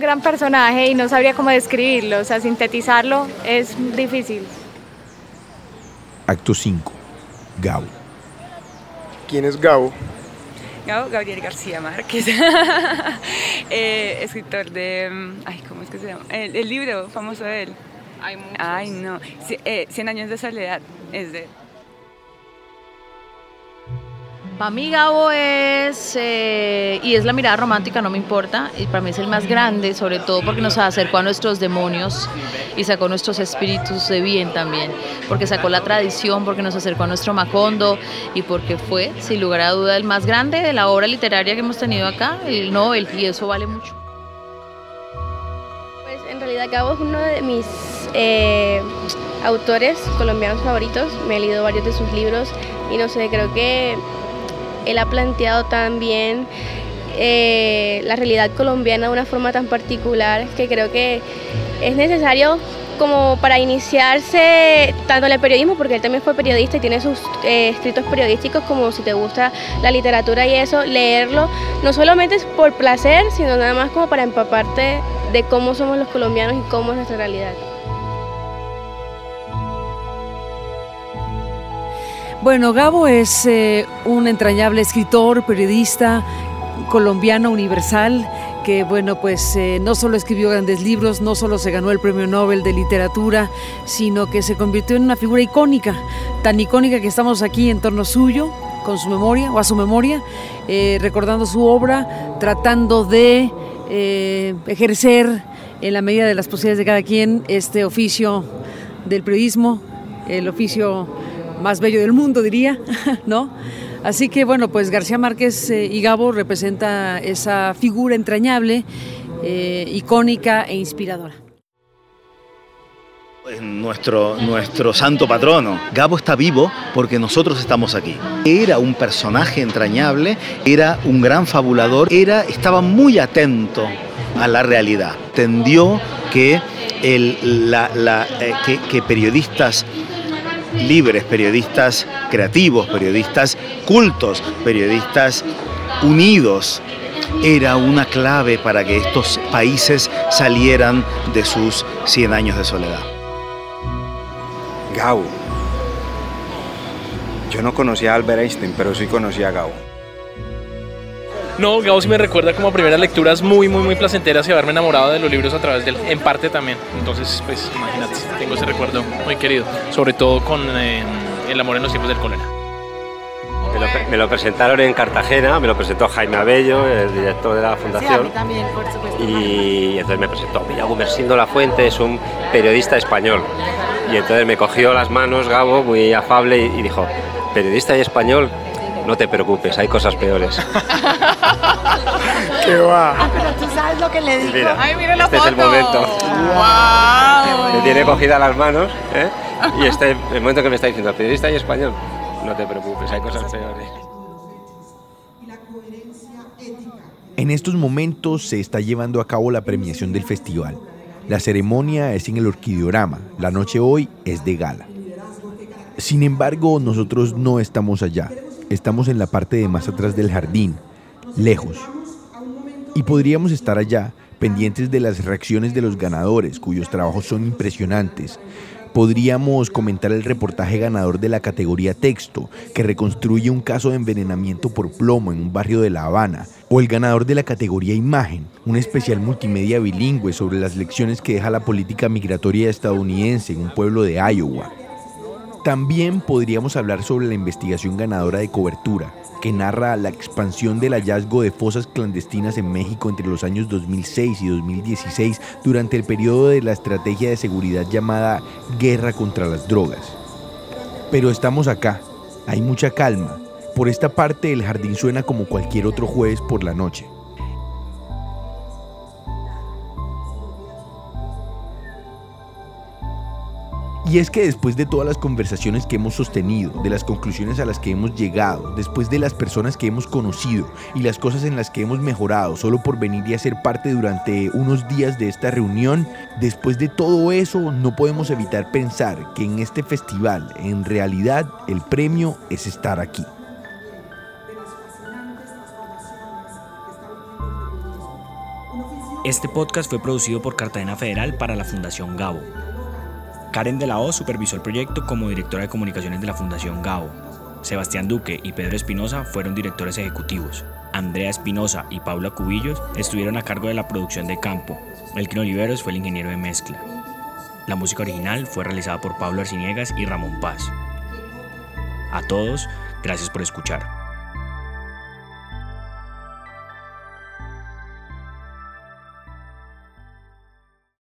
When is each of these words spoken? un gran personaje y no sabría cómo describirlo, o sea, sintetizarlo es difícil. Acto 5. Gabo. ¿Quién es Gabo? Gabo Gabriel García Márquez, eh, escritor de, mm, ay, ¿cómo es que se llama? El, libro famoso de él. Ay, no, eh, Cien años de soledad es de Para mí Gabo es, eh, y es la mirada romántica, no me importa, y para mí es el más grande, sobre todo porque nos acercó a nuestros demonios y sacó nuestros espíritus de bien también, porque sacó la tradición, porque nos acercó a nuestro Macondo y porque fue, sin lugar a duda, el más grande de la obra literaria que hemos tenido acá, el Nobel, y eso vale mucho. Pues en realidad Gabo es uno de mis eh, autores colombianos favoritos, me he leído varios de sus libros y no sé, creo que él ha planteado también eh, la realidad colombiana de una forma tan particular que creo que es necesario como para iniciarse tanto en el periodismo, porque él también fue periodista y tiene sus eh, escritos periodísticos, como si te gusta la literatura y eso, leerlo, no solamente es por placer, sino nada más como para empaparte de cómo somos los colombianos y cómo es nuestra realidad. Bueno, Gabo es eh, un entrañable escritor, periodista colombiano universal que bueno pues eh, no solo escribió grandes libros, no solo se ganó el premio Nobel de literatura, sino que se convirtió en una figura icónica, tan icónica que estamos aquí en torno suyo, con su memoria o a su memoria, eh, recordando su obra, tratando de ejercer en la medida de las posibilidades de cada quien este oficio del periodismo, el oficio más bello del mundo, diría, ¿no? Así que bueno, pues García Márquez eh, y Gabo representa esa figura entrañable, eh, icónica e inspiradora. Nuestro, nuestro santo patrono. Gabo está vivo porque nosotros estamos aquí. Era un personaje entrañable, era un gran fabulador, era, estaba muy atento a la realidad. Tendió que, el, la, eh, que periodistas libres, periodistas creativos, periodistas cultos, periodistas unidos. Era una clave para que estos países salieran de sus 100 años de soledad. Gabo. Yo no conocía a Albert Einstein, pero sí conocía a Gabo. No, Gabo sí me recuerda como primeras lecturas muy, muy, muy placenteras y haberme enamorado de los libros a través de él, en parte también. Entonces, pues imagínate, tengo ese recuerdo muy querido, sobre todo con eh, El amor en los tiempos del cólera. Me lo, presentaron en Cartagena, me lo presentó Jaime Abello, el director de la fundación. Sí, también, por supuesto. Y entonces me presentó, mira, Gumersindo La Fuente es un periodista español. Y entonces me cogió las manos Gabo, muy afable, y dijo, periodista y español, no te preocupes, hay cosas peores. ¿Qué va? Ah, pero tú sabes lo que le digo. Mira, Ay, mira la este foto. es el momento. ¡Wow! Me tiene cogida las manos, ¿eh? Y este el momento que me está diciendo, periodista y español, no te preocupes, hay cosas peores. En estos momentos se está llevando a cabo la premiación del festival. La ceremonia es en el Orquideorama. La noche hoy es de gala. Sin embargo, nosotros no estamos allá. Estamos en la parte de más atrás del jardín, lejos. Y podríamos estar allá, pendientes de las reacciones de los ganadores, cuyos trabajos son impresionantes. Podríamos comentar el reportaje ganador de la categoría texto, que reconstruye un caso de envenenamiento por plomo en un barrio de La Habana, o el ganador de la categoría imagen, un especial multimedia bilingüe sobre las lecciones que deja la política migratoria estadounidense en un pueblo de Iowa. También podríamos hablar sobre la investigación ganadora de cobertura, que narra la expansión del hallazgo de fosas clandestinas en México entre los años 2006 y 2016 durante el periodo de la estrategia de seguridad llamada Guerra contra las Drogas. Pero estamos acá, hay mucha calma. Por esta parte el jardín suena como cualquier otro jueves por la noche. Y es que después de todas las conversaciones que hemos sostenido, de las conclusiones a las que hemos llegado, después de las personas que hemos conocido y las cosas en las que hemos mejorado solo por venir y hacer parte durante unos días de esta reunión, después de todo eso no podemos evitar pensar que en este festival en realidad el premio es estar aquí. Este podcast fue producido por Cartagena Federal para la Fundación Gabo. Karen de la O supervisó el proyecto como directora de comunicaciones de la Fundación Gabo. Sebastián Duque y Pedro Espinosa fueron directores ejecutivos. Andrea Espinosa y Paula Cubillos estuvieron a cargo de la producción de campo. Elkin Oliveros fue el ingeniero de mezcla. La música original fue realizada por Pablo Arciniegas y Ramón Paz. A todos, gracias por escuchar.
un 0.00 0.02
gran 0.02 0.22
personaje 0.22 0.86
y 0.86 0.94
no 0.94 1.10
sabría 1.10 1.34
cómo 1.34 1.50
describirlo, 1.50 2.20
o 2.20 2.24
sea, 2.24 2.40
sintetizarlo 2.40 3.28
es 3.44 3.76
difícil. 3.94 4.46
Acto 6.26 6.54
5. 6.54 6.90
Gabo. 7.60 7.84
¿Quién 9.28 9.44
es 9.44 9.60
Gabo? 9.60 9.92
Gabo 10.86 11.10
Gabriel 11.10 11.42
García 11.42 11.82
Márquez, 11.82 12.24
eh, 13.70 14.20
escritor 14.22 14.70
de, 14.70 15.10
mm, 15.12 15.42
ay, 15.44 15.62
¿cómo 15.68 15.82
es 15.82 15.90
que 15.90 15.98
se 15.98 16.06
llama? 16.06 16.24
El, 16.30 16.66
libro 16.66 17.10
famoso 17.10 17.44
de 17.44 17.64
él. 17.64 17.74
Ay, 18.58 18.90
no, 18.90 19.20
eh, 19.66 19.86
Cien 19.90 20.08
años 20.08 20.30
de 20.30 20.38
soledad 20.38 20.80
es 21.12 21.30
de 21.32 21.46
Para 24.60 24.72
mí 24.72 24.90
Gabo 24.90 25.30
es, 25.30 26.16
eh, 26.20 27.00
y 27.02 27.14
es 27.14 27.24
la 27.24 27.32
mirada 27.32 27.56
romántica, 27.56 28.02
no 28.02 28.10
me 28.10 28.18
importa, 28.18 28.70
y 28.76 28.84
para 28.84 29.00
mí 29.00 29.08
es 29.08 29.18
el 29.18 29.26
más 29.26 29.46
grande, 29.46 29.94
sobre 29.94 30.18
todo 30.18 30.42
porque 30.42 30.60
nos 30.60 30.76
acercó 30.76 31.16
a 31.16 31.22
nuestros 31.22 31.60
demonios 31.60 32.28
y 32.76 32.84
sacó 32.84 33.08
nuestros 33.08 33.38
espíritus 33.38 34.08
de 34.08 34.20
bien 34.20 34.52
también, 34.52 34.92
porque 35.30 35.46
sacó 35.46 35.70
la 35.70 35.80
tradición, 35.80 36.44
porque 36.44 36.60
nos 36.60 36.74
acercó 36.74 37.04
a 37.04 37.06
nuestro 37.06 37.32
Macondo 37.32 37.96
y 38.34 38.42
porque 38.42 38.76
fue, 38.76 39.14
sin 39.20 39.40
lugar 39.40 39.62
a 39.62 39.70
duda, 39.70 39.96
el 39.96 40.04
más 40.04 40.26
grande 40.26 40.60
de 40.60 40.74
la 40.74 40.88
obra 40.88 41.06
literaria 41.06 41.54
que 41.54 41.60
hemos 41.60 41.78
tenido 41.78 42.06
acá, 42.06 42.36
el 42.46 42.70
Nobel, 42.70 43.08
y 43.16 43.24
eso 43.24 43.46
vale 43.46 43.66
mucho. 43.66 43.94
Pues 46.04 46.20
en 46.28 46.38
realidad 46.38 46.66
Gabo 46.70 46.92
es 46.92 47.00
uno 47.00 47.18
de 47.18 47.40
mis 47.40 47.64
eh, 48.12 48.82
autores 49.42 49.98
colombianos 50.18 50.62
favoritos, 50.62 51.10
me 51.26 51.38
he 51.38 51.40
leído 51.40 51.62
varios 51.62 51.86
de 51.86 51.94
sus 51.94 52.12
libros 52.12 52.52
y 52.92 52.98
no 52.98 53.08
sé, 53.08 53.30
creo 53.30 53.54
que 53.54 53.96
él 54.86 54.98
ha 54.98 55.06
planteado 55.06 55.64
también 55.64 56.46
eh, 57.16 58.00
la 58.04 58.16
realidad 58.16 58.50
colombiana 58.56 59.06
de 59.06 59.12
una 59.12 59.24
forma 59.24 59.52
tan 59.52 59.66
particular 59.66 60.46
que 60.56 60.68
creo 60.68 60.90
que 60.92 61.20
es 61.82 61.96
necesario 61.96 62.58
como 62.98 63.38
para 63.40 63.58
iniciarse 63.58 64.94
tanto 65.06 65.26
en 65.26 65.32
el 65.32 65.40
periodismo, 65.40 65.74
porque 65.74 65.94
él 65.94 66.02
también 66.02 66.22
fue 66.22 66.34
periodista 66.34 66.76
y 66.76 66.80
tiene 66.80 67.00
sus 67.00 67.18
eh, 67.44 67.70
escritos 67.70 68.04
periodísticos, 68.04 68.62
como 68.64 68.92
si 68.92 69.00
te 69.02 69.14
gusta 69.14 69.52
la 69.82 69.90
literatura 69.90 70.46
y 70.46 70.54
eso, 70.54 70.84
leerlo, 70.84 71.48
no 71.82 71.94
solamente 71.94 72.34
es 72.34 72.44
por 72.44 72.74
placer, 72.74 73.24
sino 73.34 73.56
nada 73.56 73.72
más 73.72 73.90
como 73.90 74.06
para 74.06 74.22
empaparte 74.22 75.00
de 75.32 75.42
cómo 75.44 75.74
somos 75.74 75.96
los 75.96 76.08
colombianos 76.08 76.62
y 76.62 76.70
cómo 76.70 76.90
es 76.92 76.96
nuestra 76.96 77.16
realidad. 77.16 77.54
Bueno, 82.42 82.72
Gabo 82.72 83.06
es 83.06 83.44
eh, 83.44 83.84
un 84.06 84.26
entrañable 84.26 84.80
escritor, 84.80 85.44
periodista 85.44 86.24
colombiano 86.88 87.50
universal 87.50 88.26
que 88.64 88.82
bueno 88.82 89.20
pues 89.20 89.56
eh, 89.56 89.78
no 89.78 89.94
solo 89.94 90.16
escribió 90.16 90.48
grandes 90.48 90.82
libros, 90.82 91.20
no 91.20 91.34
solo 91.34 91.58
se 91.58 91.70
ganó 91.70 91.90
el 91.90 91.98
premio 91.98 92.26
Nobel 92.26 92.62
de 92.62 92.72
literatura, 92.72 93.50
sino 93.84 94.30
que 94.30 94.40
se 94.40 94.56
convirtió 94.56 94.96
en 94.96 95.02
una 95.02 95.16
figura 95.16 95.42
icónica, 95.42 95.94
tan 96.42 96.58
icónica 96.58 96.98
que 96.98 97.08
estamos 97.08 97.42
aquí 97.42 97.68
en 97.68 97.80
torno 97.80 98.06
suyo, 98.06 98.50
con 98.86 98.96
su 98.96 99.10
memoria 99.10 99.52
o 99.52 99.58
a 99.58 99.64
su 99.64 99.76
memoria, 99.76 100.22
eh, 100.66 100.96
recordando 100.98 101.44
su 101.44 101.62
obra, 101.62 102.38
tratando 102.40 103.04
de 103.04 103.50
ejercer 104.66 105.42
en 105.82 105.92
la 105.92 106.00
medida 106.00 106.24
de 106.24 106.34
las 106.34 106.48
posibilidades 106.48 106.78
de 106.78 106.84
cada 106.86 107.02
quien 107.02 107.44
este 107.48 107.84
oficio 107.84 108.44
del 109.04 109.22
periodismo, 109.22 109.82
el 110.26 110.48
oficio 110.48 111.06
más 111.60 111.80
bello 111.80 112.00
del 112.00 112.12
mundo, 112.12 112.42
diría, 112.42 112.78
¿no? 113.26 113.50
Así 114.02 114.28
que 114.28 114.44
bueno, 114.44 114.68
pues 114.68 114.90
García 114.90 115.18
Márquez 115.18 115.70
eh, 115.70 115.86
y 115.86 116.00
Gabo 116.00 116.32
representa 116.32 117.18
esa 117.18 117.74
figura 117.78 118.14
entrañable, 118.14 118.84
eh, 119.42 119.84
icónica 119.92 120.62
e 120.62 120.76
inspiradora. 120.76 121.34
Nuestro, 123.60 124.36
nuestro 124.36 124.92
santo 124.92 125.26
patrono. 125.26 125.80
Gabo 125.92 126.16
está 126.16 126.36
vivo 126.36 126.70
porque 126.94 127.18
nosotros 127.18 127.58
estamos 127.58 127.94
aquí. 127.94 128.16
Era 128.44 128.78
un 128.78 128.94
personaje 128.94 129.60
entrañable, 129.60 130.38
era 130.64 131.00
un 131.04 131.20
gran 131.20 131.46
fabulador, 131.46 132.12
era, 132.12 132.42
estaba 132.42 132.80
muy 132.80 133.18
atento 133.18 133.88
a 134.38 134.46
la 134.46 134.62
realidad. 134.62 135.16
Tendió 135.34 136.00
que, 136.32 136.62
el, 137.02 137.70
la, 137.70 137.90
eh, 138.40 138.54
que 138.88 139.02
periodistas 139.02 139.84
libres, 140.80 141.24
periodistas 141.24 142.06
creativos, 142.30 142.88
periodistas 142.88 143.56
cultos, 143.86 144.42
periodistas 144.64 145.44
unidos. 146.02 146.82
Era 147.44 147.76
una 147.76 148.06
clave 148.06 148.58
para 148.58 148.84
que 148.84 148.96
estos 148.96 149.38
países 149.52 150.10
salieran 150.30 151.04
de 151.32 151.44
sus 151.44 151.86
100 152.04 152.32
años 152.32 152.56
de 152.56 152.64
soledad. 152.64 153.04
Gabo. 154.96 155.24
Yo 157.50 157.62
no 157.62 157.74
conocía 157.74 158.12
a 158.12 158.16
Albert 158.16 158.42
Einstein, 158.42 158.74
pero 158.76 158.94
sí 158.94 159.06
conocía 159.06 159.48
a 159.48 159.52
Gabo. 159.52 159.89
No, 161.60 161.82
Gabo 161.82 162.00
sí 162.00 162.08
me 162.08 162.16
recuerda 162.16 162.54
como 162.54 162.72
primeras 162.72 162.98
lecturas 162.98 163.42
muy, 163.42 163.68
muy, 163.68 163.82
muy 163.82 163.94
placenteras 163.94 164.48
y 164.48 164.52
haberme 164.52 164.70
enamorado 164.70 165.10
de 165.10 165.18
los 165.18 165.30
libros 165.30 165.52
a 165.52 165.58
través 165.58 165.84
de 165.84 165.90
él, 165.90 165.98
en 166.08 166.18
parte 166.18 166.48
también. 166.48 166.78
Entonces, 166.98 167.42
pues 167.44 167.70
imagínate, 167.74 168.14
tengo 168.38 168.54
ese 168.54 168.64
recuerdo 168.64 169.02
muy 169.26 169.36
querido, 169.36 169.66
sobre 169.90 170.14
todo 170.14 170.42
con 170.42 170.62
eh, 170.78 171.04
El 171.50 171.60
amor 171.60 171.76
en 171.76 171.82
los 171.82 171.92
tiempos 171.92 172.08
del 172.08 172.16
cólera. 172.16 172.42
Me 174.10 174.16
lo, 174.16 174.26
presentaron 174.26 174.80
en 174.80 174.94
Cartagena, 174.94 175.60
me 175.60 175.66
lo 175.66 175.76
presentó 175.76 176.08
Jaime 176.08 176.38
Abello, 176.38 176.86
el 176.86 177.12
director 177.12 177.54
de 177.54 177.62
la 177.62 177.76
fundación. 177.76 178.26
Sí, 178.26 178.32
también, 178.32 178.66
por 178.74 178.90
supuesto. 178.90 179.22
Y 179.22 179.98
entonces 179.98 180.18
me 180.18 180.28
presentó, 180.28 180.64
mira, 180.66 180.84
Gumersindo 180.84 181.36
La 181.36 181.46
Fuente 181.46 181.86
es 181.86 182.00
un 182.00 182.18
periodista 182.52 182.96
español. 182.96 183.42
Y 184.10 184.16
entonces 184.16 184.46
me 184.46 184.56
cogió 184.56 184.94
las 184.94 185.10
manos 185.10 185.46
Gabo, 185.46 185.82
muy 185.82 186.12
afable, 186.14 186.56
y 186.56 186.82
dijo, 186.82 187.06
periodista 187.54 187.96
y 187.96 188.00
español, 188.00 188.50
no 189.10 189.16
te 189.16 189.26
preocupes, 189.26 189.76
hay 189.76 189.88
cosas 189.88 190.14
peores. 190.14 190.56
¿Qué 192.64 192.76
va? 192.76 193.16
Ah, 193.18 193.28
pero 193.36 193.50
tú 193.54 193.74
sabes 193.74 193.98
lo 193.98 194.08
que 194.08 194.20
le 194.20 194.38
digo. 194.38 194.52
Mira, 194.54 194.76
Ay, 194.78 194.94
mira 194.94 195.16
la 195.16 195.24
este 195.24 195.36
foto. 195.36 195.48
es 195.48 195.56
el 195.58 195.64
momento. 195.64 196.00
¡Wow! 196.00 197.74
Me 197.74 197.80
tiene 197.82 198.04
cogida 198.04 198.38
las 198.38 198.56
manos, 198.56 198.88
¿eh? 199.12 199.28
Y 199.80 199.86
este 199.86 200.12
el 200.12 200.40
momento 200.40 200.62
que 200.62 200.68
me 200.70 200.76
está 200.76 200.86
diciendo, 200.86 201.12
periodista 201.12 201.50
y 201.50 201.56
español, 201.56 201.92
no 202.44 202.54
te 202.54 202.64
preocupes, 202.68 203.10
hay 203.10 203.20
cosas 203.20 203.50
peores. 203.50 203.88
En 207.36 207.50
estos 207.50 207.74
momentos 207.74 208.46
se 208.46 208.60
está 208.60 208.78
llevando 208.78 209.20
a 209.20 209.26
cabo 209.26 209.50
la 209.50 209.62
premiación 209.62 210.12
del 210.12 210.22
festival. 210.22 210.78
La 211.28 211.40
ceremonia 211.40 212.14
es 212.14 212.28
en 212.28 212.36
el 212.36 212.46
Orquideorama. 212.46 213.18
La 213.40 213.50
noche 213.50 213.80
hoy 213.80 214.08
es 214.24 214.44
de 214.44 214.54
gala. 214.54 214.86
Sin 215.96 216.22
embargo, 216.22 216.78
nosotros 216.78 217.34
no 217.34 217.58
estamos 217.58 218.04
allá. 218.04 218.30
Estamos 218.70 219.08
en 219.08 219.18
la 219.18 219.26
parte 219.26 219.56
de 219.56 219.66
más 219.66 219.88
atrás 219.88 220.14
del 220.14 220.30
jardín, 220.30 220.76
lejos. 221.36 221.76
Y 222.94 223.02
podríamos 223.02 223.50
estar 223.50 223.78
allá, 223.78 224.12
pendientes 224.38 224.92
de 224.92 225.00
las 225.00 225.24
reacciones 225.24 225.74
de 225.74 225.82
los 225.82 225.98
ganadores, 225.98 226.60
cuyos 226.60 226.88
trabajos 226.88 227.26
son 227.26 227.44
impresionantes. 227.44 228.38
Podríamos 228.92 229.70
comentar 229.70 230.12
el 230.12 230.22
reportaje 230.22 230.78
ganador 230.78 231.18
de 231.18 231.28
la 231.28 231.40
categoría 231.40 231.94
texto, 231.94 232.48
que 232.72 232.84
reconstruye 232.84 233.50
un 233.50 233.60
caso 233.60 233.90
de 233.90 233.96
envenenamiento 233.96 234.68
por 234.68 234.92
plomo 234.92 235.32
en 235.32 235.40
un 235.40 235.52
barrio 235.52 235.80
de 235.80 235.90
La 235.90 236.04
Habana, 236.04 236.46
o 236.68 236.78
el 236.78 236.86
ganador 236.86 237.26
de 237.26 237.34
la 237.34 237.42
categoría 237.42 237.94
imagen, 237.94 238.46
un 238.66 238.76
especial 238.76 239.18
multimedia 239.18 239.80
bilingüe 239.80 240.32
sobre 240.32 240.60
las 240.60 240.76
lecciones 240.76 241.20
que 241.20 241.34
deja 241.34 241.50
la 241.50 241.64
política 241.64 242.08
migratoria 242.08 242.70
estadounidense 242.70 243.52
en 243.52 243.62
un 243.62 243.74
pueblo 243.74 244.04
de 244.04 244.20
Iowa. 244.32 244.70
También 245.64 246.22
podríamos 246.22 246.76
hablar 246.76 247.02
sobre 247.02 247.26
la 247.26 247.34
investigación 247.34 247.98
ganadora 247.98 248.38
de 248.38 248.50
cobertura, 248.50 249.12
que 249.42 249.52
narra 249.52 249.94
la 249.96 250.08
expansión 250.08 250.80
del 250.80 250.94
hallazgo 250.94 251.42
de 251.42 251.50
fosas 251.50 251.86
clandestinas 251.86 252.56
en 252.56 252.72
México 252.72 253.10
entre 253.10 253.26
los 253.26 253.44
años 253.44 253.68
2006 253.68 254.40
y 254.40 254.48
2016 254.48 255.38
durante 255.62 255.98
el 255.98 256.04
periodo 256.04 256.48
de 256.48 256.62
la 256.62 256.72
estrategia 256.72 257.28
de 257.28 257.36
seguridad 257.36 257.86
llamada 257.90 258.40
Guerra 258.78 259.12
contra 259.12 259.46
las 259.46 259.68
Drogas. 259.68 260.16
Pero 261.10 261.28
estamos 261.30 261.68
acá, 261.68 262.00
hay 262.46 262.62
mucha 262.62 262.92
calma. 262.92 263.36
Por 263.76 263.90
esta 263.90 264.08
parte 264.08 264.54
el 264.54 264.62
jardín 264.62 264.94
suena 264.94 265.22
como 265.22 265.44
cualquier 265.44 265.86
otro 265.86 266.06
jueves 266.06 266.40
por 266.40 266.64
la 266.64 266.72
noche. 266.72 267.06
Y 274.10 274.18
es 274.18 274.28
que 274.28 274.44
después 274.44 274.74
de 274.74 274.86
todas 274.86 275.06
las 275.06 275.18
conversaciones 275.18 275.86
que 275.86 275.94
hemos 275.94 276.14
sostenido, 276.14 276.72
de 276.82 276.90
las 276.90 277.04
conclusiones 277.04 277.60
a 277.60 277.64
las 277.64 277.78
que 277.78 277.92
hemos 277.92 278.12
llegado, 278.16 278.74
después 278.74 279.08
de 279.08 279.20
las 279.20 279.34
personas 279.34 279.76
que 279.76 279.86
hemos 279.86 280.08
conocido 280.08 280.68
y 280.96 281.02
las 281.02 281.16
cosas 281.16 281.44
en 281.44 281.54
las 281.54 281.70
que 281.70 281.82
hemos 281.82 282.00
mejorado 282.00 282.56
solo 282.56 282.82
por 282.82 282.98
venir 282.98 283.22
y 283.28 283.34
hacer 283.34 283.62
parte 283.62 283.92
durante 283.92 284.50
unos 284.50 284.88
días 284.88 285.16
de 285.16 285.28
esta 285.28 285.52
reunión, 285.52 286.08
después 286.40 286.76
de 286.76 286.88
todo 286.88 287.30
eso 287.30 287.70
no 287.70 287.94
podemos 287.94 288.30
evitar 288.30 288.72
pensar 288.72 289.32
que 289.36 289.44
en 289.44 289.60
este 289.60 289.84
festival 289.84 290.54
en 290.56 290.84
realidad 290.84 291.48
el 291.68 291.80
premio 291.80 292.36
es 292.50 292.66
estar 292.66 292.98
aquí. 292.98 293.24
Este 299.24 299.48
podcast 299.48 299.88
fue 299.88 300.02
producido 300.02 300.42
por 300.42 300.56
Cartagena 300.56 300.96
Federal 300.96 301.36
para 301.36 301.54
la 301.54 301.64
Fundación 301.64 302.16
Gabo. 302.16 302.40
Karen 303.52 303.80
de 303.80 303.86
la 303.88 303.98
O 303.98 304.12
supervisó 304.12 304.56
el 304.56 304.62
proyecto 304.62 305.04
como 305.06 305.28
directora 305.28 305.64
de 305.64 305.68
comunicaciones 305.68 306.20
de 306.20 306.26
la 306.26 306.34
Fundación 306.34 306.82
Gabo. 306.82 307.10
Sebastián 307.62 308.06
Duque 308.06 308.40
y 308.42 308.52
Pedro 308.52 308.76
Espinosa 308.76 309.24
fueron 309.24 309.54
directores 309.54 309.98
ejecutivos. 309.98 310.64
Andrea 310.92 311.30
Espinosa 311.30 311.84
y 311.90 312.00
Paula 312.00 312.30
Cubillos 312.30 312.80
estuvieron 312.96 313.36
a 313.36 313.42
cargo 313.42 313.68
de 313.68 313.74
la 313.74 313.88
producción 313.88 314.26
de 314.26 314.38
campo. 314.38 314.78
Elkin 315.16 315.40
Oliveros 315.40 315.82
fue 315.82 315.92
el 315.92 315.98
ingeniero 315.98 316.30
de 316.30 316.36
mezcla. 316.36 316.80
La 317.66 317.76
música 317.76 318.02
original 318.02 318.46
fue 318.46 318.64
realizada 318.64 319.00
por 319.00 319.18
Pablo 319.18 319.40
Arciniegas 319.40 319.92
y 319.96 320.06
Ramón 320.06 320.40
Paz. 320.40 320.70
A 322.12 322.22
todos, 322.22 322.68
gracias 323.02 323.30
por 323.30 323.42
escuchar. 323.42 323.99